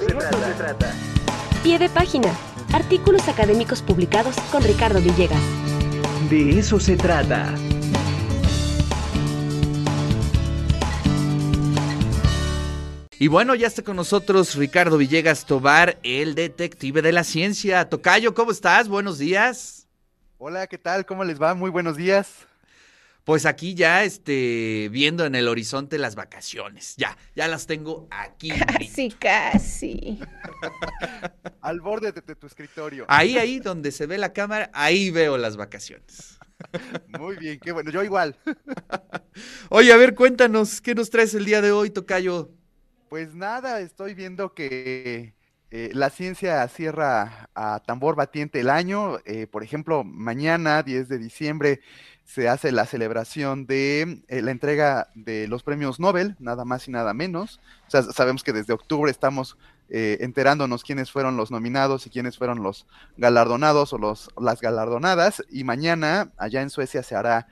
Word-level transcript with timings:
se 0.00 0.54
trata. 0.54 0.94
Pie 1.62 1.78
de 1.78 1.88
página. 1.88 2.32
Artículos 2.72 3.28
académicos 3.28 3.82
publicados 3.82 4.36
con 4.50 4.62
Ricardo 4.62 5.00
Villegas. 5.00 5.40
De 6.30 6.58
eso 6.58 6.80
se 6.80 6.96
trata. 6.96 7.54
Y 13.18 13.28
bueno, 13.28 13.54
ya 13.54 13.68
está 13.68 13.82
con 13.82 13.96
nosotros 13.96 14.56
Ricardo 14.56 14.96
Villegas 14.96 15.44
Tobar, 15.44 15.98
el 16.02 16.34
detective 16.34 17.02
de 17.02 17.12
la 17.12 17.22
ciencia. 17.22 17.88
Tocayo, 17.88 18.34
¿cómo 18.34 18.50
estás? 18.50 18.88
Buenos 18.88 19.18
días. 19.18 19.86
Hola, 20.38 20.66
¿qué 20.66 20.78
tal? 20.78 21.06
¿Cómo 21.06 21.22
les 21.22 21.40
va? 21.40 21.54
Muy 21.54 21.70
buenos 21.70 21.96
días. 21.96 22.46
Pues 23.24 23.46
aquí 23.46 23.74
ya 23.74 24.02
este, 24.02 24.88
viendo 24.90 25.24
en 25.24 25.34
el 25.36 25.46
horizonte 25.46 25.96
las 25.96 26.16
vacaciones. 26.16 26.96
Ya, 26.96 27.16
ya 27.36 27.46
las 27.46 27.66
tengo 27.66 28.08
aquí. 28.10 28.50
Casi, 28.78 29.10
casi. 29.10 30.18
Al 31.60 31.80
borde 31.80 32.12
de, 32.12 32.20
de 32.20 32.34
tu 32.34 32.46
escritorio. 32.46 33.04
Ahí, 33.08 33.38
ahí 33.38 33.60
donde 33.60 33.92
se 33.92 34.06
ve 34.06 34.18
la 34.18 34.32
cámara, 34.32 34.70
ahí 34.74 35.10
veo 35.10 35.38
las 35.38 35.56
vacaciones. 35.56 36.38
Muy 37.18 37.36
bien, 37.36 37.60
qué 37.60 37.72
bueno. 37.72 37.90
Yo 37.90 38.02
igual. 38.02 38.36
Oye, 39.68 39.92
a 39.92 39.96
ver, 39.96 40.14
cuéntanos, 40.14 40.80
¿qué 40.80 40.94
nos 40.94 41.10
traes 41.10 41.34
el 41.34 41.44
día 41.44 41.60
de 41.60 41.72
hoy, 41.72 41.90
Tocayo? 41.90 42.50
Pues 43.08 43.34
nada, 43.34 43.80
estoy 43.80 44.14
viendo 44.14 44.54
que 44.54 45.34
eh, 45.74 45.90
la 45.94 46.10
ciencia 46.10 46.68
cierra 46.68 47.48
a 47.54 47.80
tambor 47.80 48.14
batiente 48.14 48.60
el 48.60 48.68
año. 48.68 49.16
Eh, 49.24 49.46
por 49.46 49.62
ejemplo, 49.62 50.04
mañana, 50.04 50.82
10 50.82 51.08
de 51.08 51.16
diciembre, 51.16 51.80
se 52.24 52.46
hace 52.46 52.72
la 52.72 52.84
celebración 52.84 53.64
de 53.64 54.22
eh, 54.28 54.42
la 54.42 54.50
entrega 54.50 55.08
de 55.14 55.48
los 55.48 55.62
premios 55.62 55.98
Nobel, 55.98 56.36
nada 56.40 56.66
más 56.66 56.88
y 56.88 56.90
nada 56.90 57.14
menos. 57.14 57.58
O 57.88 57.90
sea, 57.90 58.02
sabemos 58.02 58.44
que 58.44 58.52
desde 58.52 58.74
octubre 58.74 59.10
estamos 59.10 59.56
enterándonos 59.94 60.84
quiénes 60.84 61.10
fueron 61.12 61.36
los 61.36 61.50
nominados 61.50 62.06
y 62.06 62.10
quiénes 62.10 62.38
fueron 62.38 62.62
los 62.62 62.86
galardonados 63.18 63.92
o 63.92 63.98
los, 63.98 64.30
las 64.40 64.62
galardonadas. 64.62 65.44
Y 65.50 65.64
mañana, 65.64 66.32
allá 66.38 66.62
en 66.62 66.70
Suecia, 66.70 67.02
se 67.02 67.14
hará 67.14 67.46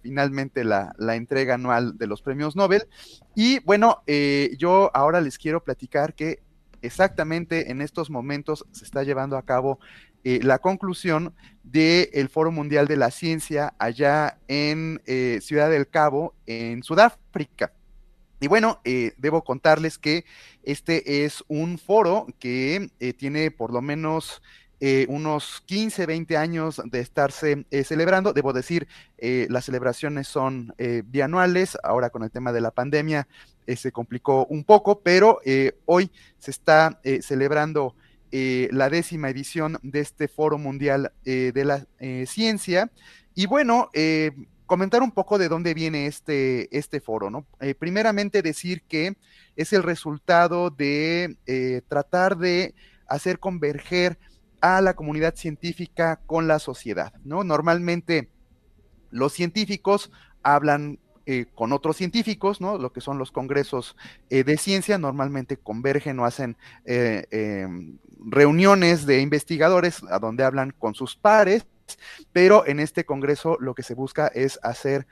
finalmente 0.00 0.62
la, 0.62 0.94
la, 0.98 1.16
entrega 1.16 1.54
anual 1.54 1.98
de 1.98 2.06
los 2.06 2.22
premios 2.22 2.54
Nobel. 2.54 2.86
Y 3.34 3.58
bueno, 3.64 4.04
eh, 4.06 4.54
yo 4.56 4.92
ahora 4.94 5.20
les 5.20 5.36
quiero 5.36 5.64
platicar 5.64 6.14
que 6.14 6.44
exactamente 6.84 7.70
en 7.70 7.80
estos 7.80 8.10
momentos 8.10 8.66
se 8.72 8.84
está 8.84 9.02
llevando 9.02 9.36
a 9.36 9.42
cabo 9.42 9.78
eh, 10.24 10.40
la 10.42 10.58
conclusión 10.58 11.34
del 11.62 12.28
Foro 12.28 12.52
Mundial 12.52 12.86
de 12.86 12.96
la 12.96 13.10
Ciencia 13.10 13.74
allá 13.78 14.38
en 14.48 15.02
eh, 15.06 15.40
Ciudad 15.42 15.70
del 15.70 15.88
Cabo, 15.88 16.34
en 16.46 16.82
Sudáfrica. 16.82 17.72
Y 18.40 18.46
bueno, 18.46 18.80
eh, 18.84 19.12
debo 19.16 19.44
contarles 19.44 19.98
que 19.98 20.24
este 20.62 21.24
es 21.24 21.42
un 21.48 21.78
foro 21.78 22.26
que 22.38 22.90
eh, 23.00 23.12
tiene 23.14 23.50
por 23.50 23.72
lo 23.72 23.82
menos 23.82 24.42
unos 25.08 25.62
15, 25.64 26.04
20 26.04 26.36
años 26.36 26.82
de 26.84 27.00
estarse 27.00 27.64
celebrando. 27.84 28.34
Debo 28.34 28.52
decir, 28.52 28.86
las 29.16 29.64
celebraciones 29.64 30.28
son 30.28 30.74
bianuales, 31.06 31.78
ahora 31.82 32.10
con 32.10 32.22
el 32.22 32.30
tema 32.30 32.52
de 32.52 32.60
la 32.60 32.70
pandemia 32.70 33.26
eh, 33.66 33.76
se 33.76 33.92
complicó 33.92 34.46
un 34.46 34.64
poco, 34.64 35.00
pero 35.00 35.40
hoy 35.86 36.10
se 36.38 36.50
está 36.50 37.00
celebrando 37.20 37.94
la 38.30 38.90
décima 38.90 39.30
edición 39.30 39.78
de 39.82 40.00
este 40.00 40.28
Foro 40.28 40.58
Mundial 40.58 41.12
de 41.24 41.64
la 41.64 41.86
Ciencia. 42.26 42.90
Y 43.34 43.46
bueno, 43.46 43.90
comentar 44.66 45.02
un 45.02 45.12
poco 45.12 45.38
de 45.38 45.48
dónde 45.48 45.72
viene 45.72 46.06
este, 46.06 46.76
este 46.76 47.00
foro, 47.00 47.30
¿no? 47.30 47.46
primeramente 47.78 48.42
decir 48.42 48.82
que 48.88 49.16
es 49.54 49.72
el 49.72 49.82
resultado 49.82 50.70
de 50.70 51.36
tratar 51.88 52.36
de 52.36 52.74
hacer 53.06 53.38
converger 53.38 54.18
a 54.64 54.80
la 54.80 54.94
comunidad 54.94 55.34
científica 55.36 56.20
con 56.26 56.48
la 56.48 56.58
sociedad, 56.58 57.12
¿no? 57.22 57.44
Normalmente 57.44 58.30
los 59.10 59.34
científicos 59.34 60.10
hablan 60.42 60.98
eh, 61.26 61.46
con 61.54 61.72
otros 61.72 61.96
científicos, 61.96 62.60
¿no? 62.60 62.78
Lo 62.78 62.92
que 62.92 63.00
son 63.00 63.18
los 63.18 63.30
congresos 63.32 63.96
eh, 64.30 64.44
de 64.44 64.56
ciencia, 64.56 64.98
normalmente 64.98 65.56
convergen 65.56 66.18
o 66.20 66.24
hacen 66.24 66.56
eh, 66.84 67.24
em, 67.30 67.98
reuniones 68.26 69.06
de 69.06 69.20
investigadores 69.20 70.02
a 70.10 70.18
donde 70.18 70.44
hablan 70.44 70.70
con 70.70 70.94
sus 70.94 71.16
pares, 71.16 71.66
pero 72.32 72.66
en 72.66 72.80
este 72.80 73.04
congreso 73.04 73.56
lo 73.60 73.74
que 73.74 73.82
se 73.82 73.94
busca 73.94 74.26
es 74.28 74.58
hacer 74.62 75.06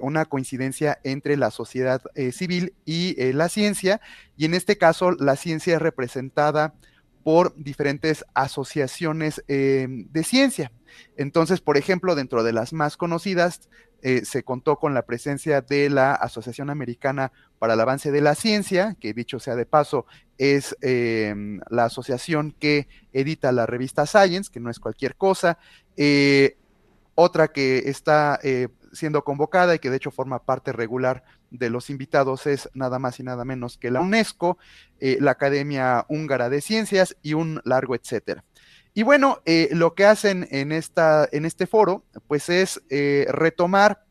una 0.00 0.24
coincidencia 0.24 1.00
entre 1.02 1.36
la 1.36 1.50
sociedad 1.50 2.00
civil 2.30 2.74
y 2.84 3.16
la 3.32 3.48
ciencia, 3.48 4.00
y 4.36 4.44
en 4.44 4.54
este 4.54 4.78
caso 4.78 5.10
la 5.10 5.34
ciencia 5.34 5.74
es 5.74 5.82
representada 5.82 6.74
por 7.22 7.54
diferentes 7.56 8.24
asociaciones 8.34 9.42
eh, 9.48 9.86
de 9.88 10.24
ciencia. 10.24 10.72
Entonces, 11.16 11.60
por 11.60 11.76
ejemplo, 11.76 12.14
dentro 12.14 12.42
de 12.42 12.52
las 12.52 12.72
más 12.72 12.96
conocidas, 12.96 13.68
eh, 14.02 14.24
se 14.24 14.42
contó 14.42 14.76
con 14.76 14.94
la 14.94 15.06
presencia 15.06 15.60
de 15.60 15.88
la 15.88 16.14
Asociación 16.14 16.70
Americana 16.70 17.32
para 17.58 17.74
el 17.74 17.80
Avance 17.80 18.10
de 18.10 18.20
la 18.20 18.34
Ciencia, 18.34 18.96
que 19.00 19.14
dicho 19.14 19.40
sea 19.40 19.56
de 19.56 19.66
paso, 19.66 20.06
es 20.38 20.76
eh, 20.82 21.34
la 21.70 21.84
asociación 21.84 22.54
que 22.58 22.88
edita 23.12 23.52
la 23.52 23.66
revista 23.66 24.06
Science, 24.06 24.50
que 24.52 24.60
no 24.60 24.70
es 24.70 24.78
cualquier 24.78 25.16
cosa. 25.16 25.58
Eh, 25.96 26.56
otra 27.14 27.48
que 27.48 27.78
está 27.86 28.40
siendo 28.92 29.24
convocada 29.24 29.74
y 29.74 29.78
que 29.78 29.90
de 29.90 29.96
hecho 29.96 30.10
forma 30.10 30.44
parte 30.44 30.72
regular 30.72 31.24
de 31.50 31.70
los 31.70 31.90
invitados 31.90 32.46
es 32.46 32.70
nada 32.74 32.98
más 32.98 33.18
y 33.20 33.22
nada 33.22 33.44
menos 33.44 33.78
que 33.78 33.90
la 33.90 34.00
UNESCO, 34.00 34.58
eh, 35.00 35.18
la 35.20 35.32
Academia 35.32 36.04
Húngara 36.08 36.48
de 36.48 36.60
Ciencias 36.60 37.16
y 37.22 37.34
un 37.34 37.60
largo 37.64 37.94
etcétera. 37.94 38.44
Y 38.94 39.04
bueno, 39.04 39.40
eh, 39.46 39.68
lo 39.72 39.94
que 39.94 40.04
hacen 40.04 40.46
en, 40.50 40.70
esta, 40.70 41.26
en 41.32 41.46
este 41.46 41.66
foro, 41.66 42.04
pues 42.28 42.48
es 42.48 42.82
eh, 42.90 43.26
retomar 43.30 44.04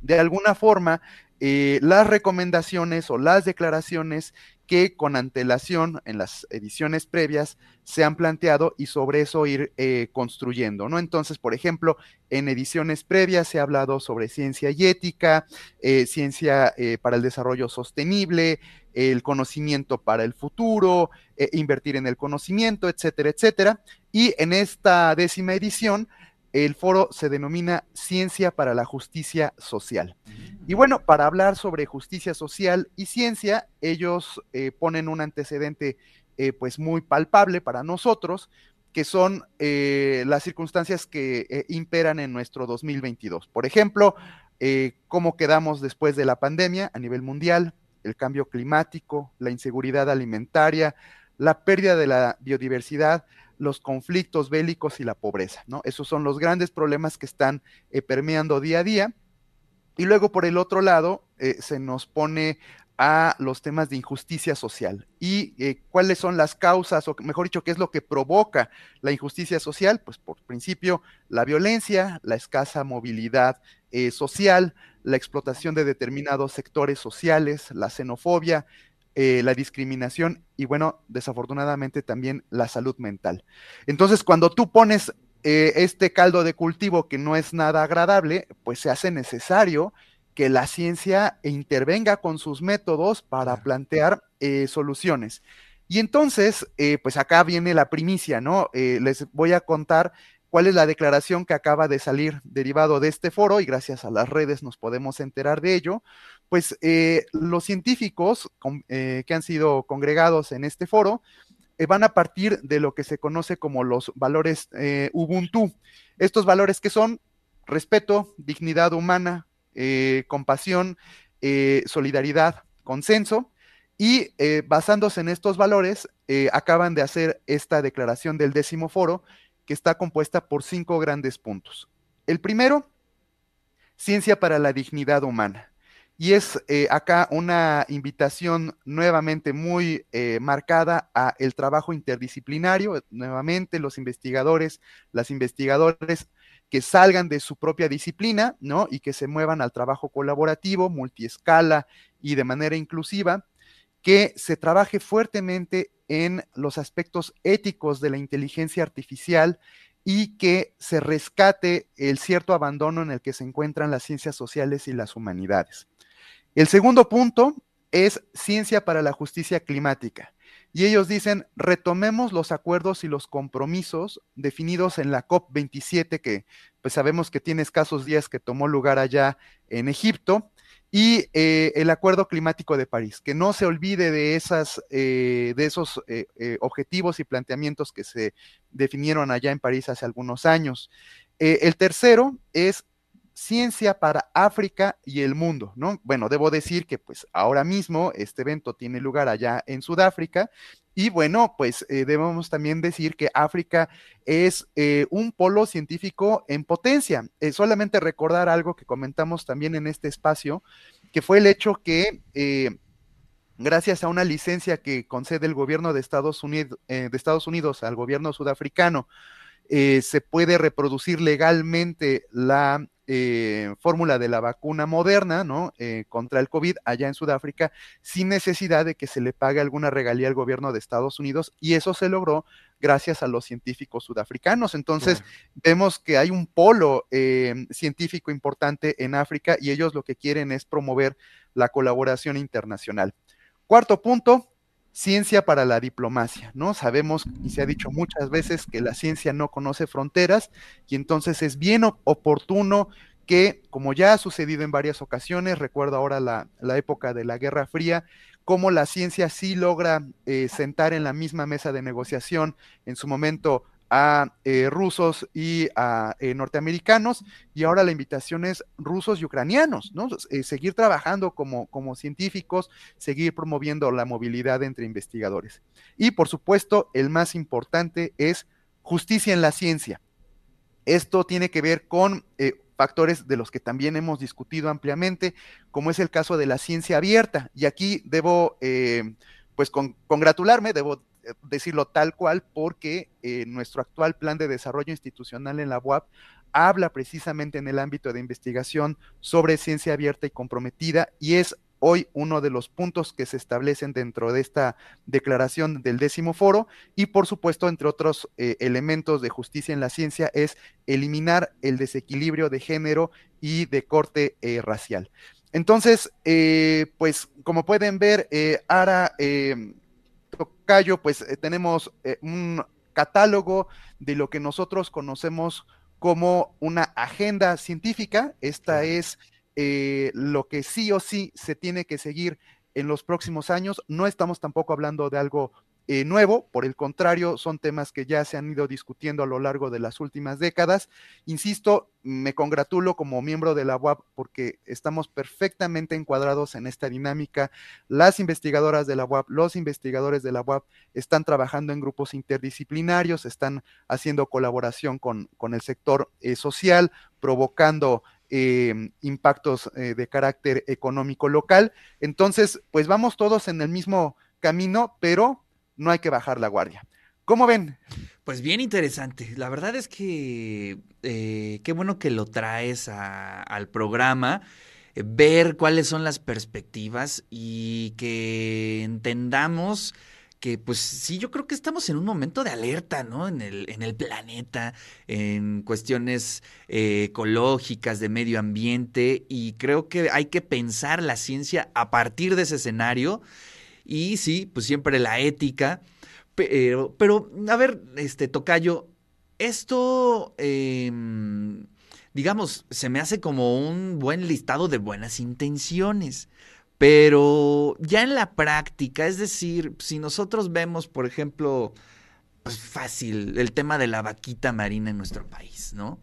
de 0.00 0.20
alguna 0.20 0.54
forma 0.54 1.02
eh, 1.40 1.80
las 1.82 2.06
recomendaciones 2.06 3.10
o 3.10 3.18
las 3.18 3.44
declaraciones 3.44 4.32
que 4.66 4.96
con 4.96 5.16
antelación 5.16 6.00
en 6.04 6.18
las 6.18 6.46
ediciones 6.50 7.06
previas 7.06 7.58
se 7.84 8.04
han 8.04 8.16
planteado 8.16 8.74
y 8.78 8.86
sobre 8.86 9.20
eso 9.20 9.46
ir 9.46 9.72
eh, 9.76 10.08
construyendo, 10.12 10.88
¿no? 10.88 10.98
Entonces, 10.98 11.38
por 11.38 11.54
ejemplo, 11.54 11.96
en 12.30 12.48
ediciones 12.48 13.04
previas 13.04 13.48
se 13.48 13.58
ha 13.58 13.62
hablado 13.62 14.00
sobre 14.00 14.28
ciencia 14.28 14.70
y 14.70 14.86
ética, 14.86 15.46
ciencia 16.06 16.74
para 17.00 17.16
el 17.16 17.22
desarrollo 17.22 17.68
sostenible, 17.68 18.58
el 18.96 19.22
conocimiento 19.22 19.98
para 19.98 20.24
el 20.24 20.34
futuro, 20.34 21.10
eh, 21.36 21.48
invertir 21.52 21.94
en 21.96 22.08
el 22.08 22.16
conocimiento, 22.16 22.88
etcétera, 22.88 23.30
etcétera. 23.30 23.80
Y 24.10 24.34
en 24.38 24.52
esta 24.52 25.14
décima 25.14 25.54
edición, 25.54 26.08
el 26.64 26.74
foro 26.74 27.08
se 27.10 27.28
denomina 27.28 27.84
Ciencia 27.92 28.50
para 28.50 28.74
la 28.74 28.86
Justicia 28.86 29.52
Social. 29.58 30.16
Y 30.66 30.72
bueno, 30.72 31.00
para 31.00 31.26
hablar 31.26 31.54
sobre 31.56 31.84
justicia 31.84 32.32
social 32.32 32.88
y 32.96 33.06
ciencia, 33.06 33.68
ellos 33.82 34.40
eh, 34.54 34.72
ponen 34.72 35.08
un 35.08 35.20
antecedente 35.20 35.98
eh, 36.38 36.54
pues 36.54 36.78
muy 36.78 37.02
palpable 37.02 37.60
para 37.60 37.82
nosotros, 37.82 38.48
que 38.94 39.04
son 39.04 39.42
eh, 39.58 40.24
las 40.26 40.44
circunstancias 40.44 41.06
que 41.06 41.66
imperan 41.68 42.20
en 42.20 42.32
nuestro 42.32 42.66
2022. 42.66 43.48
Por 43.48 43.66
ejemplo, 43.66 44.14
cómo 45.08 45.36
quedamos 45.36 45.82
después 45.82 46.16
de 46.16 46.24
la 46.24 46.36
pandemia 46.36 46.90
a 46.94 46.98
nivel 46.98 47.20
mundial, 47.20 47.74
el 48.06 48.16
cambio 48.16 48.46
climático, 48.46 49.32
la 49.38 49.50
inseguridad 49.50 50.08
alimentaria, 50.10 50.94
la 51.38 51.64
pérdida 51.64 51.96
de 51.96 52.06
la 52.06 52.38
biodiversidad, 52.40 53.24
los 53.58 53.80
conflictos 53.80 54.50
bélicos 54.50 55.00
y 55.00 55.04
la 55.04 55.14
pobreza, 55.14 55.62
¿no? 55.66 55.80
Esos 55.84 56.08
son 56.08 56.24
los 56.24 56.38
grandes 56.38 56.70
problemas 56.70 57.18
que 57.18 57.26
están 57.26 57.62
eh, 57.90 58.02
permeando 58.02 58.60
día 58.60 58.80
a 58.80 58.84
día. 58.84 59.14
Y 59.96 60.04
luego, 60.04 60.30
por 60.30 60.44
el 60.44 60.58
otro 60.58 60.82
lado, 60.82 61.24
eh, 61.38 61.56
se 61.60 61.78
nos 61.78 62.06
pone 62.06 62.58
a 62.98 63.34
los 63.38 63.60
temas 63.60 63.90
de 63.90 63.96
injusticia 63.96 64.54
social 64.54 65.06
y 65.20 65.54
eh, 65.62 65.82
cuáles 65.90 66.18
son 66.18 66.38
las 66.38 66.54
causas, 66.54 67.06
o 67.08 67.16
mejor 67.20 67.46
dicho, 67.46 67.62
qué 67.62 67.70
es 67.70 67.78
lo 67.78 67.90
que 67.90 68.00
provoca 68.00 68.70
la 69.02 69.12
injusticia 69.12 69.60
social, 69.60 70.00
pues 70.00 70.16
por 70.16 70.40
principio 70.42 71.02
la 71.28 71.44
violencia, 71.44 72.20
la 72.22 72.36
escasa 72.36 72.84
movilidad 72.84 73.60
social, 74.10 74.74
la 75.06 75.16
explotación 75.16 75.76
de 75.76 75.84
determinados 75.84 76.52
sectores 76.52 76.98
sociales, 76.98 77.70
la 77.70 77.90
xenofobia, 77.90 78.66
eh, 79.14 79.40
la 79.44 79.54
discriminación 79.54 80.42
y 80.56 80.64
bueno, 80.64 81.00
desafortunadamente 81.06 82.02
también 82.02 82.44
la 82.50 82.66
salud 82.66 82.96
mental. 82.98 83.44
Entonces, 83.86 84.24
cuando 84.24 84.50
tú 84.50 84.72
pones 84.72 85.14
eh, 85.44 85.74
este 85.76 86.12
caldo 86.12 86.42
de 86.42 86.54
cultivo 86.54 87.06
que 87.06 87.18
no 87.18 87.36
es 87.36 87.54
nada 87.54 87.84
agradable, 87.84 88.48
pues 88.64 88.80
se 88.80 88.90
hace 88.90 89.12
necesario 89.12 89.94
que 90.34 90.48
la 90.48 90.66
ciencia 90.66 91.38
intervenga 91.44 92.16
con 92.16 92.38
sus 92.38 92.60
métodos 92.60 93.22
para 93.22 93.62
plantear 93.62 94.24
eh, 94.40 94.66
soluciones. 94.66 95.40
Y 95.86 96.00
entonces, 96.00 96.66
pues 97.04 97.16
acá 97.16 97.44
viene 97.44 97.72
la 97.72 97.90
primicia, 97.90 98.40
¿no? 98.40 98.70
Les 98.72 99.24
voy 99.30 99.52
a 99.52 99.60
contar 99.60 100.12
cuál 100.50 100.66
es 100.66 100.74
la 100.74 100.86
declaración 100.86 101.44
que 101.44 101.54
acaba 101.54 101.88
de 101.88 101.98
salir 101.98 102.40
derivado 102.44 103.00
de 103.00 103.08
este 103.08 103.30
foro 103.30 103.60
y 103.60 103.64
gracias 103.64 104.04
a 104.04 104.10
las 104.10 104.28
redes 104.28 104.62
nos 104.62 104.76
podemos 104.76 105.20
enterar 105.20 105.60
de 105.60 105.74
ello, 105.74 106.02
pues 106.48 106.76
eh, 106.80 107.26
los 107.32 107.64
científicos 107.64 108.50
eh, 108.88 109.24
que 109.26 109.34
han 109.34 109.42
sido 109.42 109.82
congregados 109.84 110.52
en 110.52 110.64
este 110.64 110.86
foro 110.86 111.22
eh, 111.78 111.86
van 111.86 112.04
a 112.04 112.10
partir 112.10 112.60
de 112.62 112.80
lo 112.80 112.94
que 112.94 113.04
se 113.04 113.18
conoce 113.18 113.56
como 113.56 113.84
los 113.84 114.12
valores 114.14 114.68
Ubuntu. 115.12 115.72
Estos 116.18 116.46
valores 116.46 116.80
que 116.80 116.90
son 116.90 117.20
respeto, 117.66 118.34
dignidad 118.38 118.92
humana, 118.92 119.46
compasión, 120.26 120.96
solidaridad, 121.84 122.62
consenso, 122.82 123.50
y 123.98 124.30
basándose 124.66 125.20
en 125.20 125.28
estos 125.28 125.58
valores, 125.58 126.08
acaban 126.50 126.94
de 126.94 127.02
hacer 127.02 127.42
esta 127.46 127.82
declaración 127.82 128.38
del 128.38 128.54
décimo 128.54 128.88
foro, 128.88 129.22
que 129.66 129.74
está 129.74 129.98
compuesta 129.98 130.48
por 130.48 130.62
cinco 130.62 130.98
grandes 130.98 131.36
puntos. 131.38 131.88
El 132.26 132.40
primero, 132.40 132.88
ciencia 133.96 134.38
para 134.38 134.58
la 134.58 134.72
dignidad 134.72 135.22
humana. 135.24 135.72
Y 136.18 136.32
es 136.32 136.62
eh, 136.68 136.86
acá 136.90 137.28
una 137.30 137.84
invitación 137.88 138.74
nuevamente 138.86 139.52
muy 139.52 140.06
eh, 140.12 140.38
marcada 140.40 141.10
a 141.14 141.34
el 141.38 141.54
trabajo 141.54 141.92
interdisciplinario, 141.92 143.04
nuevamente 143.10 143.78
los 143.78 143.98
investigadores, 143.98 144.80
las 145.12 145.30
investigadoras 145.30 146.28
que 146.70 146.80
salgan 146.80 147.28
de 147.28 147.38
su 147.38 147.56
propia 147.56 147.88
disciplina, 147.88 148.56
¿no? 148.60 148.88
Y 148.90 149.00
que 149.00 149.12
se 149.12 149.26
muevan 149.26 149.60
al 149.60 149.72
trabajo 149.72 150.08
colaborativo, 150.08 150.88
multiescala 150.88 151.86
y 152.20 152.34
de 152.34 152.44
manera 152.44 152.76
inclusiva, 152.76 153.44
que 154.06 154.34
se 154.36 154.56
trabaje 154.56 155.00
fuertemente 155.00 155.90
en 156.06 156.44
los 156.54 156.78
aspectos 156.78 157.34
éticos 157.42 158.00
de 158.00 158.10
la 158.10 158.18
inteligencia 158.18 158.84
artificial 158.84 159.58
y 160.04 160.38
que 160.38 160.76
se 160.78 161.00
rescate 161.00 161.88
el 161.96 162.18
cierto 162.18 162.54
abandono 162.54 163.02
en 163.02 163.10
el 163.10 163.20
que 163.20 163.32
se 163.32 163.42
encuentran 163.42 163.90
las 163.90 164.04
ciencias 164.04 164.36
sociales 164.36 164.86
y 164.86 164.92
las 164.92 165.16
humanidades. 165.16 165.88
El 166.54 166.68
segundo 166.68 167.08
punto 167.08 167.56
es 167.90 168.22
ciencia 168.32 168.84
para 168.84 169.02
la 169.02 169.10
justicia 169.10 169.58
climática. 169.58 170.32
Y 170.72 170.86
ellos 170.86 171.08
dicen, 171.08 171.48
retomemos 171.56 172.32
los 172.32 172.52
acuerdos 172.52 173.02
y 173.02 173.08
los 173.08 173.26
compromisos 173.26 174.20
definidos 174.36 174.98
en 174.98 175.10
la 175.10 175.26
COP27, 175.26 176.20
que 176.20 176.46
pues 176.80 176.94
sabemos 176.94 177.32
que 177.32 177.40
tiene 177.40 177.62
escasos 177.62 178.04
días 178.04 178.28
que 178.28 178.38
tomó 178.38 178.68
lugar 178.68 179.00
allá 179.00 179.36
en 179.68 179.88
Egipto, 179.88 180.52
y 180.90 181.26
eh, 181.32 181.72
el 181.74 181.90
Acuerdo 181.90 182.28
Climático 182.28 182.76
de 182.76 182.86
París, 182.86 183.20
que 183.20 183.34
no 183.34 183.52
se 183.52 183.66
olvide 183.66 184.10
de, 184.10 184.36
esas, 184.36 184.80
eh, 184.90 185.52
de 185.56 185.66
esos 185.66 186.02
eh, 186.06 186.58
objetivos 186.60 187.20
y 187.20 187.24
planteamientos 187.24 187.92
que 187.92 188.04
se 188.04 188.34
definieron 188.70 189.30
allá 189.30 189.50
en 189.50 189.58
París 189.58 189.88
hace 189.88 190.04
algunos 190.04 190.46
años. 190.46 190.90
el 191.38 191.76
tercero 191.76 192.36
es 192.52 192.84
Ciencia 193.34 193.98
para 193.98 194.30
África 194.32 194.96
y 195.04 195.20
el 195.20 195.34
mundo, 195.34 195.74
¿no? 195.76 196.00
Bueno, 196.04 196.30
debo 196.30 196.50
decir 196.50 196.86
que 196.86 196.98
pues 196.98 197.26
ahora 197.34 197.64
mismo 197.64 198.10
este 198.14 198.40
evento 198.40 198.72
tiene 198.72 198.98
lugar 198.98 199.28
allá 199.28 199.62
en 199.66 199.82
Sudáfrica 199.82 200.50
y 200.98 201.10
bueno, 201.10 201.56
pues 201.58 201.84
eh, 201.90 202.06
debemos 202.06 202.48
también 202.48 202.80
decir 202.80 203.16
que 203.16 203.28
África 203.34 203.90
es 204.24 204.66
eh, 204.76 205.06
un 205.10 205.30
polo 205.30 205.66
científico 205.66 206.46
en 206.48 206.64
potencia. 206.64 207.28
Eh, 207.38 207.52
solamente 207.52 208.00
recordar 208.00 208.48
algo 208.48 208.74
que 208.74 208.86
comentamos 208.86 209.44
también 209.44 209.74
en 209.74 209.86
este 209.88 210.08
espacio, 210.08 210.62
que 211.12 211.20
fue 211.20 211.36
el 211.36 211.46
hecho 211.48 211.74
que 211.84 212.22
gracias 213.58 214.04
a 214.04 214.08
una 214.08 214.24
licencia 214.24 214.78
que 214.78 215.06
concede 215.06 215.44
el 215.44 215.52
gobierno 215.52 215.92
de 215.92 216.00
Estados 216.00 216.42
Unidos, 216.42 216.78
de 216.88 217.10
Estados 217.12 217.46
Unidos 217.46 217.82
al 217.82 217.94
gobierno 217.94 218.32
sudafricano, 218.32 219.06
se 219.68 220.20
puede 220.30 220.56
reproducir 220.56 221.20
legalmente 221.20 222.24
la 222.30 222.86
eh, 223.06 223.74
fórmula 223.78 224.18
de 224.18 224.28
la 224.28 224.40
vacuna 224.40 224.86
moderna, 224.86 225.44
¿no? 225.44 225.72
Eh, 225.78 226.04
contra 226.08 226.40
el 226.40 226.48
COVID 226.48 226.76
allá 226.84 227.08
en 227.08 227.14
Sudáfrica, 227.14 227.72
sin 228.02 228.28
necesidad 228.28 228.84
de 228.84 228.94
que 228.94 229.06
se 229.06 229.20
le 229.20 229.32
pague 229.32 229.60
alguna 229.60 229.90
regalía 229.90 230.28
al 230.28 230.34
gobierno 230.34 230.72
de 230.72 230.78
Estados 230.78 231.18
Unidos, 231.18 231.52
y 231.60 231.74
eso 231.74 231.94
se 231.94 232.08
logró 232.08 232.44
gracias 232.80 233.22
a 233.22 233.26
los 233.26 233.44
científicos 233.44 234.04
sudafricanos. 234.04 234.74
Entonces, 234.74 235.22
vemos 235.54 235.98
que 235.98 236.18
hay 236.18 236.30
un 236.30 236.46
polo 236.46 237.06
eh, 237.10 237.66
científico 237.70 238.30
importante 238.30 239.02
en 239.02 239.14
África 239.14 239.56
y 239.60 239.70
ellos 239.70 239.94
lo 239.94 240.02
que 240.02 240.16
quieren 240.16 240.52
es 240.52 240.64
promover 240.64 241.16
la 241.54 241.68
colaboración 241.68 242.36
internacional. 242.36 243.14
Cuarto 243.66 244.02
punto, 244.02 244.55
ciencia 244.96 245.44
para 245.44 245.66
la 245.66 245.78
diplomacia, 245.78 246.52
¿no? 246.54 246.72
Sabemos 246.72 247.26
y 247.44 247.50
se 247.50 247.60
ha 247.60 247.66
dicho 247.66 247.90
muchas 247.90 248.30
veces 248.30 248.64
que 248.64 248.80
la 248.80 248.94
ciencia 248.94 249.34
no 249.34 249.48
conoce 249.48 249.86
fronteras 249.86 250.50
y 250.88 250.94
entonces 250.94 251.42
es 251.42 251.58
bien 251.58 251.84
oportuno 252.04 252.88
que, 253.26 253.60
como 253.68 253.92
ya 253.92 254.14
ha 254.14 254.18
sucedido 254.18 254.62
en 254.62 254.70
varias 254.70 255.02
ocasiones, 255.02 255.58
recuerdo 255.58 255.96
ahora 255.96 256.18
la, 256.18 256.48
época 256.78 257.12
de 257.12 257.26
la 257.26 257.36
Guerra 257.36 257.66
Fría, 257.66 258.04
cómo 258.46 258.70
la 258.70 258.86
ciencia 258.86 259.28
sí 259.28 259.54
logra 259.54 260.02
eh, 260.24 260.48
sentar 260.48 260.94
en 260.94 261.04
la 261.04 261.12
misma 261.12 261.44
mesa 261.44 261.72
de 261.72 261.82
negociación 261.82 262.56
en 262.86 262.96
su 262.96 263.06
momento 263.06 263.64
a 263.90 264.34
eh, 264.44 264.68
rusos 264.70 265.28
y 265.32 265.68
a 265.76 266.16
eh, 266.18 266.34
norteamericanos, 266.34 267.24
y 267.54 267.64
ahora 267.64 267.84
la 267.84 267.92
invitación 267.92 268.44
es 268.44 268.64
rusos 268.78 269.20
y 269.20 269.24
ucranianos, 269.24 269.92
¿no? 269.94 270.08
Eh, 270.30 270.42
seguir 270.42 270.74
trabajando 270.74 271.32
como, 271.32 271.66
como 271.66 271.94
científicos, 271.94 272.68
seguir 272.96 273.34
promoviendo 273.34 273.90
la 273.92 274.04
movilidad 274.04 274.62
entre 274.62 274.86
investigadores. 274.86 275.62
Y 275.96 276.12
por 276.12 276.28
supuesto, 276.28 276.90
el 276.94 277.10
más 277.10 277.34
importante 277.34 278.12
es 278.18 278.46
justicia 278.82 279.32
en 279.32 279.40
la 279.40 279.52
ciencia. 279.52 280.00
Esto 280.84 281.24
tiene 281.24 281.50
que 281.50 281.62
ver 281.62 281.88
con 281.88 282.24
factores 282.76 283.26
de 283.26 283.36
los 283.36 283.50
que 283.50 283.58
también 283.58 283.96
hemos 283.96 284.20
discutido 284.20 284.68
ampliamente, 284.68 285.34
como 285.70 285.90
es 285.90 285.98
el 285.98 286.10
caso 286.10 286.36
de 286.36 286.46
la 286.46 286.58
ciencia 286.58 286.98
abierta. 286.98 287.50
Y 287.54 287.64
aquí 287.64 288.02
debo, 288.04 288.58
pues, 289.56 289.70
congratularme, 289.70 290.72
debo 290.72 291.02
eh, 291.15 291.15
decirlo 291.42 291.86
tal 291.86 292.14
cual, 292.14 292.44
porque 292.54 293.08
eh, 293.22 293.44
nuestro 293.46 293.82
actual 293.82 294.16
plan 294.16 294.38
de 294.38 294.48
desarrollo 294.48 294.92
institucional 294.92 295.60
en 295.60 295.68
la 295.68 295.78
UAP 295.78 296.06
habla 296.52 296.92
precisamente 296.92 297.58
en 297.58 297.68
el 297.68 297.78
ámbito 297.78 298.12
de 298.12 298.20
investigación 298.20 298.96
sobre 299.20 299.56
ciencia 299.56 299.92
abierta 299.92 300.26
y 300.26 300.30
comprometida 300.30 301.10
y 301.18 301.34
es 301.34 301.56
hoy 301.78 302.08
uno 302.14 302.40
de 302.40 302.48
los 302.48 302.68
puntos 302.68 303.12
que 303.12 303.26
se 303.26 303.36
establecen 303.36 303.92
dentro 303.92 304.32
de 304.32 304.40
esta 304.40 304.76
declaración 305.04 305.82
del 305.82 305.98
décimo 305.98 306.32
foro 306.32 306.66
y 306.94 307.06
por 307.06 307.26
supuesto 307.26 307.68
entre 307.68 307.88
otros 307.88 308.28
eh, 308.38 308.56
elementos 308.60 309.20
de 309.20 309.28
justicia 309.28 309.74
en 309.74 309.80
la 309.80 309.90
ciencia 309.90 310.30
es 310.32 310.56
eliminar 310.86 311.52
el 311.60 311.76
desequilibrio 311.76 312.48
de 312.48 312.60
género 312.60 313.10
y 313.40 313.66
de 313.66 313.84
corte 313.84 314.36
racial. 314.62 315.10
Entonces, 315.52 316.10
pues 316.96 317.28
como 317.44 317.66
pueden 317.66 317.98
ver, 317.98 318.28
Ara 318.66 319.14
Tocayo, 320.36 321.00
pues 321.02 321.22
eh, 321.22 321.36
tenemos 321.36 321.92
eh, 322.04 322.18
un 322.22 322.64
catálogo 322.92 323.68
de 323.98 324.14
lo 324.14 324.30
que 324.30 324.40
nosotros 324.40 324.90
conocemos 324.90 325.66
como 325.98 326.56
una 326.60 326.82
agenda 326.82 327.56
científica. 327.56 328.34
Esta 328.40 328.84
es 328.84 329.18
eh, 329.54 330.10
lo 330.14 330.48
que 330.48 330.62
sí 330.62 330.92
o 330.92 331.00
sí 331.00 331.32
se 331.34 331.54
tiene 331.54 331.84
que 331.84 331.98
seguir 331.98 332.38
en 332.74 332.86
los 332.88 333.02
próximos 333.02 333.50
años. 333.50 333.82
No 333.88 334.06
estamos 334.06 334.40
tampoco 334.40 334.72
hablando 334.72 335.10
de 335.10 335.18
algo 335.18 335.52
eh, 335.88 336.04
nuevo, 336.04 336.48
por 336.50 336.64
el 336.64 336.74
contrario, 336.74 337.38
son 337.38 337.60
temas 337.60 337.92
que 337.92 338.06
ya 338.06 338.24
se 338.24 338.36
han 338.36 338.50
ido 338.50 338.66
discutiendo 338.66 339.22
a 339.22 339.26
lo 339.26 339.38
largo 339.38 339.70
de 339.70 339.78
las 339.78 340.00
últimas 340.00 340.40
décadas. 340.40 340.88
Insisto, 341.26 341.92
me 342.02 342.34
congratulo 342.34 342.96
como 342.96 343.22
miembro 343.22 343.54
de 343.54 343.64
la 343.64 343.76
UAP 343.76 344.00
porque 344.16 344.58
estamos 344.64 345.06
perfectamente 345.06 345.94
encuadrados 345.94 346.56
en 346.56 346.66
esta 346.66 346.88
dinámica. 346.88 347.52
Las 347.86 348.18
investigadoras 348.18 348.88
de 348.88 348.96
la 348.96 349.04
UAP, 349.04 349.28
los 349.28 349.54
investigadores 349.54 350.24
de 350.24 350.32
la 350.32 350.42
UAP 350.42 350.64
están 350.92 351.22
trabajando 351.22 351.72
en 351.72 351.80
grupos 351.80 352.14
interdisciplinarios, 352.14 353.24
están 353.24 353.62
haciendo 353.86 354.26
colaboración 354.26 354.98
con, 354.98 355.28
el 355.52 355.60
sector 355.60 356.10
eh, 356.20 356.34
social, 356.34 356.90
provocando 357.20 358.02
eh, 358.28 358.90
impactos 359.02 359.70
de 359.72 360.08
carácter 360.08 360.64
económico 360.66 361.28
local. 361.28 361.72
Entonces, 362.00 362.60
pues 362.72 362.88
vamos 362.88 363.16
todos 363.16 363.46
en 363.46 363.60
el 363.62 363.68
mismo 363.68 364.16
camino, 364.40 364.96
pero 365.00 365.45
no 365.76 365.90
hay 365.90 365.98
que 365.98 366.10
bajar 366.10 366.40
la 366.40 366.48
guardia. 366.48 366.86
¿Cómo 367.24 367.46
ven? 367.46 367.76
Pues 368.24 368.40
bien 368.40 368.60
interesante. 368.60 369.32
La 369.36 369.48
verdad 369.48 369.74
es 369.74 369.88
que 369.88 370.78
eh, 371.02 371.60
qué 371.64 371.72
bueno 371.72 371.98
que 371.98 372.10
lo 372.10 372.24
traes 372.24 372.88
al 372.88 373.68
programa, 373.68 374.42
eh, 374.94 375.02
ver 375.04 375.56
cuáles 375.56 375.88
son 375.88 376.04
las 376.04 376.18
perspectivas 376.18 377.24
y 377.30 377.94
que 377.96 378.82
entendamos 378.84 379.94
que 380.40 380.58
pues 380.58 380.78
sí, 380.78 381.18
yo 381.18 381.30
creo 381.30 381.46
que 381.46 381.54
estamos 381.54 381.88
en 381.88 381.96
un 381.96 382.04
momento 382.04 382.44
de 382.44 382.50
alerta, 382.50 383.02
¿no? 383.02 383.26
En 383.26 383.40
el, 383.40 383.66
en 383.68 383.82
el 383.82 383.94
planeta, 383.94 384.74
en 385.08 385.62
cuestiones 385.62 386.42
eh, 386.68 387.04
ecológicas, 387.04 388.00
de 388.00 388.08
medio 388.08 388.38
ambiente, 388.38 389.24
y 389.28 389.54
creo 389.54 389.88
que 389.88 390.10
hay 390.10 390.26
que 390.26 390.42
pensar 390.42 391.02
la 391.02 391.16
ciencia 391.16 391.70
a 391.74 391.90
partir 391.90 392.36
de 392.36 392.42
ese 392.42 392.56
escenario 392.56 393.22
y 393.86 394.16
sí, 394.16 394.46
pues 394.52 394.66
siempre 394.66 394.98
la 394.98 395.18
ética. 395.20 395.82
Pero, 396.34 396.94
pero 396.98 397.30
a 397.48 397.56
ver, 397.56 397.82
este 397.96 398.28
Tocayo, 398.28 398.88
esto 399.38 400.34
em, 400.38 401.66
digamos, 402.16 402.64
se 402.70 402.88
me 402.88 402.98
hace 402.98 403.20
como 403.20 403.58
un 403.58 403.98
buen 403.98 404.26
listado 404.26 404.68
de 404.68 404.78
buenas 404.78 405.20
intenciones. 405.20 406.30
Pero 406.78 407.76
ya 407.78 408.02
en 408.02 408.14
la 408.14 408.32
práctica, 408.32 409.06
es 409.06 409.18
decir, 409.18 409.74
si 409.78 409.98
nosotros 409.98 410.52
vemos, 410.52 410.88
por 410.88 411.06
ejemplo, 411.06 411.74
pues 412.42 412.58
fácil, 412.58 413.38
el 413.38 413.52
tema 413.52 413.76
de 413.76 413.86
la 413.86 414.02
vaquita 414.02 414.52
marina 414.52 414.90
en 414.90 414.96
nuestro 414.96 415.28
país, 415.28 415.72
¿no? 415.74 416.00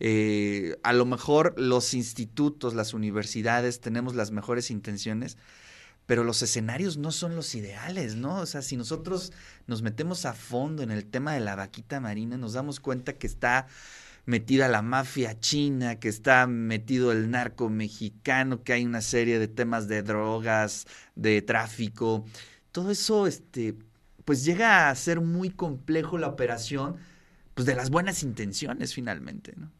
Eh, 0.00 0.76
a 0.82 0.92
lo 0.92 1.06
mejor 1.06 1.54
los 1.56 1.94
institutos, 1.94 2.74
las 2.74 2.92
universidades 2.92 3.80
tenemos 3.80 4.14
las 4.14 4.32
mejores 4.32 4.70
intenciones, 4.70 5.38
pero 6.06 6.24
los 6.24 6.42
escenarios 6.42 6.96
no 6.96 7.12
son 7.12 7.34
los 7.34 7.54
ideales, 7.54 8.16
¿no? 8.16 8.38
O 8.38 8.46
sea, 8.46 8.62
si 8.62 8.76
nosotros 8.76 9.32
nos 9.66 9.82
metemos 9.82 10.26
a 10.26 10.34
fondo 10.34 10.82
en 10.82 10.90
el 10.90 11.06
tema 11.06 11.32
de 11.32 11.40
la 11.40 11.56
vaquita 11.56 12.00
marina, 12.00 12.36
nos 12.36 12.52
damos 12.52 12.80
cuenta 12.80 13.14
que 13.14 13.26
está 13.26 13.66
metida 14.26 14.68
la 14.68 14.82
mafia 14.82 15.38
china, 15.40 15.98
que 16.00 16.08
está 16.08 16.46
metido 16.46 17.12
el 17.12 17.30
narco 17.30 17.68
mexicano, 17.68 18.62
que 18.62 18.72
hay 18.72 18.84
una 18.84 19.02
serie 19.02 19.38
de 19.38 19.48
temas 19.48 19.88
de 19.88 20.02
drogas, 20.02 20.86
de 21.14 21.42
tráfico. 21.42 22.24
Todo 22.72 22.90
eso, 22.90 23.26
este, 23.26 23.74
pues 24.24 24.44
llega 24.44 24.88
a 24.90 24.94
ser 24.94 25.20
muy 25.20 25.50
complejo 25.50 26.18
la 26.18 26.28
operación, 26.28 26.96
pues 27.54 27.66
de 27.66 27.74
las 27.74 27.90
buenas 27.90 28.22
intenciones 28.22 28.94
finalmente, 28.94 29.54
¿no? 29.56 29.70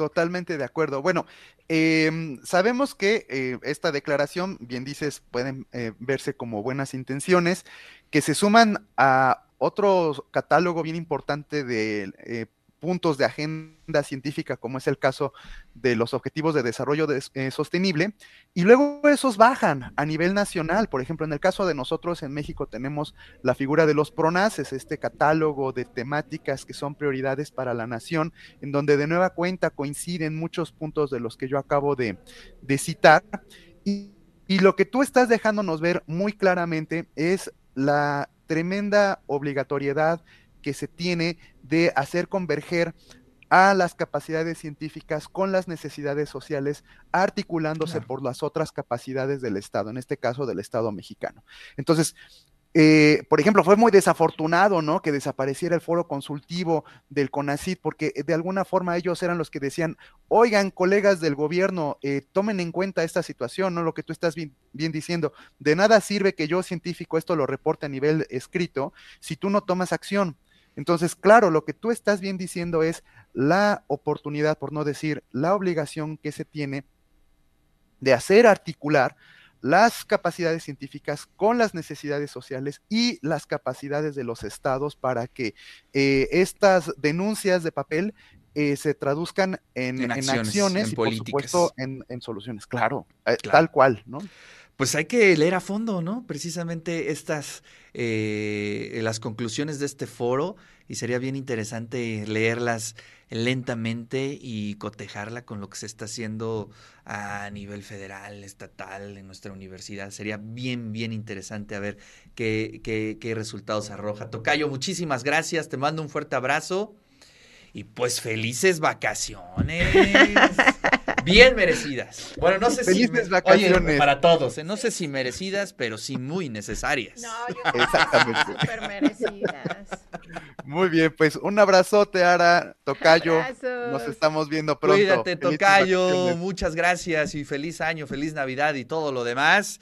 Totalmente 0.00 0.56
de 0.56 0.64
acuerdo. 0.64 1.02
Bueno, 1.02 1.26
em, 1.68 2.42
sabemos 2.42 2.94
que 2.94 3.26
eh, 3.28 3.58
esta 3.62 3.92
declaración, 3.92 4.56
bien 4.58 4.82
dices, 4.82 5.22
pueden 5.30 5.66
eh, 5.72 5.92
verse 5.98 6.32
como 6.32 6.62
buenas 6.62 6.94
intenciones, 6.94 7.66
que 8.08 8.22
se 8.22 8.34
suman 8.34 8.86
a 8.96 9.44
otro 9.58 10.26
catálogo 10.30 10.82
bien 10.82 10.96
importante 10.96 11.64
de 11.64 12.14
eh, 12.24 12.46
puntos 12.80 13.18
de 13.18 13.26
agenda 13.26 14.02
científica, 14.02 14.56
como 14.56 14.78
es 14.78 14.86
el 14.86 14.98
caso 14.98 15.32
de 15.74 15.94
los 15.94 16.14
Objetivos 16.14 16.54
de 16.54 16.62
Desarrollo 16.62 17.06
eh, 17.12 17.50
Sostenible, 17.50 18.14
y 18.54 18.62
luego 18.62 19.02
esos 19.08 19.36
bajan 19.36 19.92
a 19.94 20.06
nivel 20.06 20.34
nacional. 20.34 20.88
Por 20.88 21.02
ejemplo, 21.02 21.26
en 21.26 21.32
el 21.32 21.40
caso 21.40 21.66
de 21.66 21.74
nosotros 21.74 22.22
en 22.22 22.32
México 22.32 22.66
tenemos 22.66 23.14
la 23.42 23.54
figura 23.54 23.86
de 23.86 23.94
los 23.94 24.10
PRONACES, 24.10 24.72
este 24.72 24.98
catálogo 24.98 25.72
de 25.72 25.84
temáticas 25.84 26.64
que 26.64 26.74
son 26.74 26.94
prioridades 26.94 27.52
para 27.52 27.74
la 27.74 27.86
nación, 27.86 28.32
en 28.60 28.72
donde 28.72 28.96
de 28.96 29.06
nueva 29.06 29.30
cuenta 29.30 29.70
coinciden 29.70 30.36
muchos 30.36 30.72
puntos 30.72 31.10
de 31.10 31.20
los 31.20 31.36
que 31.36 31.48
yo 31.48 31.58
acabo 31.58 31.94
de, 31.94 32.18
citar. 32.78 33.22
Y, 33.84 34.12
y 34.46 34.58
lo 34.58 34.74
que 34.74 34.86
tú 34.86 35.02
estás 35.02 35.28
dejándonos 35.28 35.80
ver 35.80 36.02
muy 36.06 36.32
claramente 36.32 37.08
es 37.14 37.52
la 37.74 38.30
tremenda 38.46 39.22
obligatoriedad 39.26 40.24
que 40.60 40.74
se 40.74 40.88
tiene 40.88 41.38
de 41.62 41.92
hacer 41.96 42.28
converger 42.28 42.94
a 43.50 43.74
las 43.74 43.94
capacidades 43.94 44.58
científicas 44.58 45.28
con 45.28 45.50
las 45.50 45.66
necesidades 45.66 46.28
sociales, 46.28 46.84
articulándose 47.10 48.00
por 48.00 48.22
las 48.22 48.44
otras 48.44 48.70
capacidades 48.70 49.40
del 49.40 49.56
Estado, 49.56 49.90
en 49.90 49.96
este 49.96 50.16
caso 50.16 50.46
del 50.46 50.60
Estado 50.60 50.92
mexicano. 50.92 51.44
Entonces, 51.76 52.14
eh, 52.72 53.24
por 53.28 53.40
ejemplo, 53.40 53.64
fue 53.64 53.74
muy 53.74 53.90
desafortunado, 53.90 54.80
¿no? 54.80 55.02
Que 55.02 55.10
desapareciera 55.10 55.74
el 55.74 55.80
foro 55.80 56.06
consultivo 56.06 56.84
del 57.08 57.28
CONACID, 57.28 57.78
porque 57.82 58.12
de 58.24 58.32
alguna 58.32 58.64
forma 58.64 58.96
ellos 58.96 59.20
eran 59.24 59.38
los 59.38 59.50
que 59.50 59.58
decían, 59.58 59.96
oigan, 60.28 60.70
colegas 60.70 61.18
del 61.20 61.34
gobierno, 61.34 61.98
eh, 62.02 62.22
tomen 62.30 62.60
en 62.60 62.70
cuenta 62.70 63.02
esta 63.02 63.24
situación, 63.24 63.74
¿no? 63.74 63.82
Lo 63.82 63.94
que 63.94 64.04
tú 64.04 64.12
estás 64.12 64.36
bien, 64.36 64.54
bien, 64.72 64.92
diciendo, 64.92 65.32
de 65.58 65.74
nada 65.74 66.00
sirve 66.00 66.36
que 66.36 66.46
yo 66.46 66.62
científico 66.62 67.18
esto 67.18 67.34
lo 67.34 67.46
reporte 67.46 67.86
a 67.86 67.88
nivel 67.88 68.28
escrito 68.30 68.92
si 69.18 69.34
tú 69.34 69.50
no 69.50 69.62
tomas 69.62 69.92
acción. 69.92 70.36
Entonces, 70.76 71.14
claro, 71.14 71.50
lo 71.50 71.64
que 71.64 71.74
tú 71.74 71.90
estás 71.90 72.20
bien 72.20 72.38
diciendo 72.38 72.82
es 72.82 73.04
la 73.32 73.84
oportunidad, 73.86 74.58
por 74.58 74.72
no 74.72 74.84
decir 74.84 75.22
la 75.32 75.54
obligación 75.54 76.16
que 76.16 76.32
se 76.32 76.44
tiene 76.44 76.84
de 78.00 78.14
hacer 78.14 78.46
articular 78.46 79.16
las 79.60 80.04
capacidades 80.04 80.64
científicas 80.64 81.26
con 81.36 81.58
las 81.58 81.74
necesidades 81.74 82.30
sociales 82.30 82.80
y 82.88 83.18
las 83.20 83.46
capacidades 83.46 84.14
de 84.14 84.24
los 84.24 84.42
estados 84.42 84.96
para 84.96 85.26
que 85.26 85.54
eh, 85.92 86.28
estas 86.32 86.92
denuncias 86.96 87.62
de 87.62 87.72
papel 87.72 88.14
eh, 88.54 88.76
se 88.76 88.94
traduzcan 88.94 89.60
en, 89.74 90.10
acciones, 90.10 90.92
y 90.92 90.96
por 90.96 91.14
supuesto 91.14 91.72
en, 91.76 92.04
soluciones, 92.20 92.66
claro, 92.66 93.06
eh, 93.26 93.36
claro, 93.36 93.58
tal 93.58 93.70
cual, 93.70 94.02
¿no? 94.06 94.18
Pues 94.80 94.94
hay 94.94 95.04
que 95.04 95.36
leer 95.36 95.54
a 95.54 95.60
fondo, 95.60 96.00
¿no? 96.00 96.24
Precisamente 96.26 97.10
estas, 97.10 97.62
eh, 97.92 98.98
las 99.02 99.20
conclusiones 99.20 99.78
de 99.78 99.84
este 99.84 100.06
foro 100.06 100.56
y 100.88 100.94
sería 100.94 101.18
bien 101.18 101.36
interesante 101.36 102.24
leerlas 102.26 102.96
lentamente 103.28 104.38
y 104.40 104.76
cotejarla 104.76 105.44
con 105.44 105.60
lo 105.60 105.68
que 105.68 105.76
se 105.76 105.84
está 105.84 106.06
haciendo 106.06 106.70
a 107.04 107.50
nivel 107.50 107.82
federal, 107.82 108.42
estatal, 108.42 109.18
en 109.18 109.26
nuestra 109.26 109.52
universidad. 109.52 110.12
Sería 110.12 110.38
bien, 110.38 110.92
bien 110.92 111.12
interesante 111.12 111.74
a 111.74 111.78
ver 111.78 111.98
qué, 112.34 112.80
qué, 112.82 113.18
qué 113.20 113.34
resultados 113.34 113.90
arroja. 113.90 114.30
Tocayo, 114.30 114.66
muchísimas 114.70 115.24
gracias, 115.24 115.68
te 115.68 115.76
mando 115.76 116.00
un 116.00 116.08
fuerte 116.08 116.36
abrazo 116.36 116.96
y 117.74 117.84
pues 117.84 118.22
felices 118.22 118.80
vacaciones. 118.80 119.94
Bien 121.24 121.54
merecidas. 121.56 122.32
Bueno, 122.38 122.58
no 122.58 122.70
sé 122.70 122.84
si. 122.84 123.06
vacaciones. 123.06 123.98
para 123.98 124.20
todos, 124.20 124.58
¿eh? 124.58 124.64
no 124.64 124.76
sé 124.76 124.90
si 124.90 125.08
merecidas, 125.08 125.72
pero 125.72 125.98
sí 125.98 126.18
muy 126.18 126.48
necesarias. 126.48 127.20
No, 127.20 127.48
yo 127.48 127.62
creo 127.72 127.84
Exactamente. 127.84 128.40
súper 128.60 128.80
merecidas. 128.82 129.88
Muy 130.64 130.88
bien, 130.88 131.14
pues 131.16 131.36
un 131.36 131.58
abrazote, 131.58 132.22
Ara, 132.22 132.76
Tocayo. 132.84 133.42
Nos 133.90 134.02
estamos 134.02 134.48
viendo 134.48 134.78
pronto. 134.78 134.96
Cuídate, 134.96 135.36
Tocayo. 135.36 136.36
Muchas 136.36 136.74
gracias 136.74 137.34
y 137.34 137.44
feliz 137.44 137.80
año, 137.80 138.06
feliz 138.06 138.34
Navidad 138.34 138.74
y 138.74 138.84
todo 138.84 139.12
lo 139.12 139.24
demás. 139.24 139.80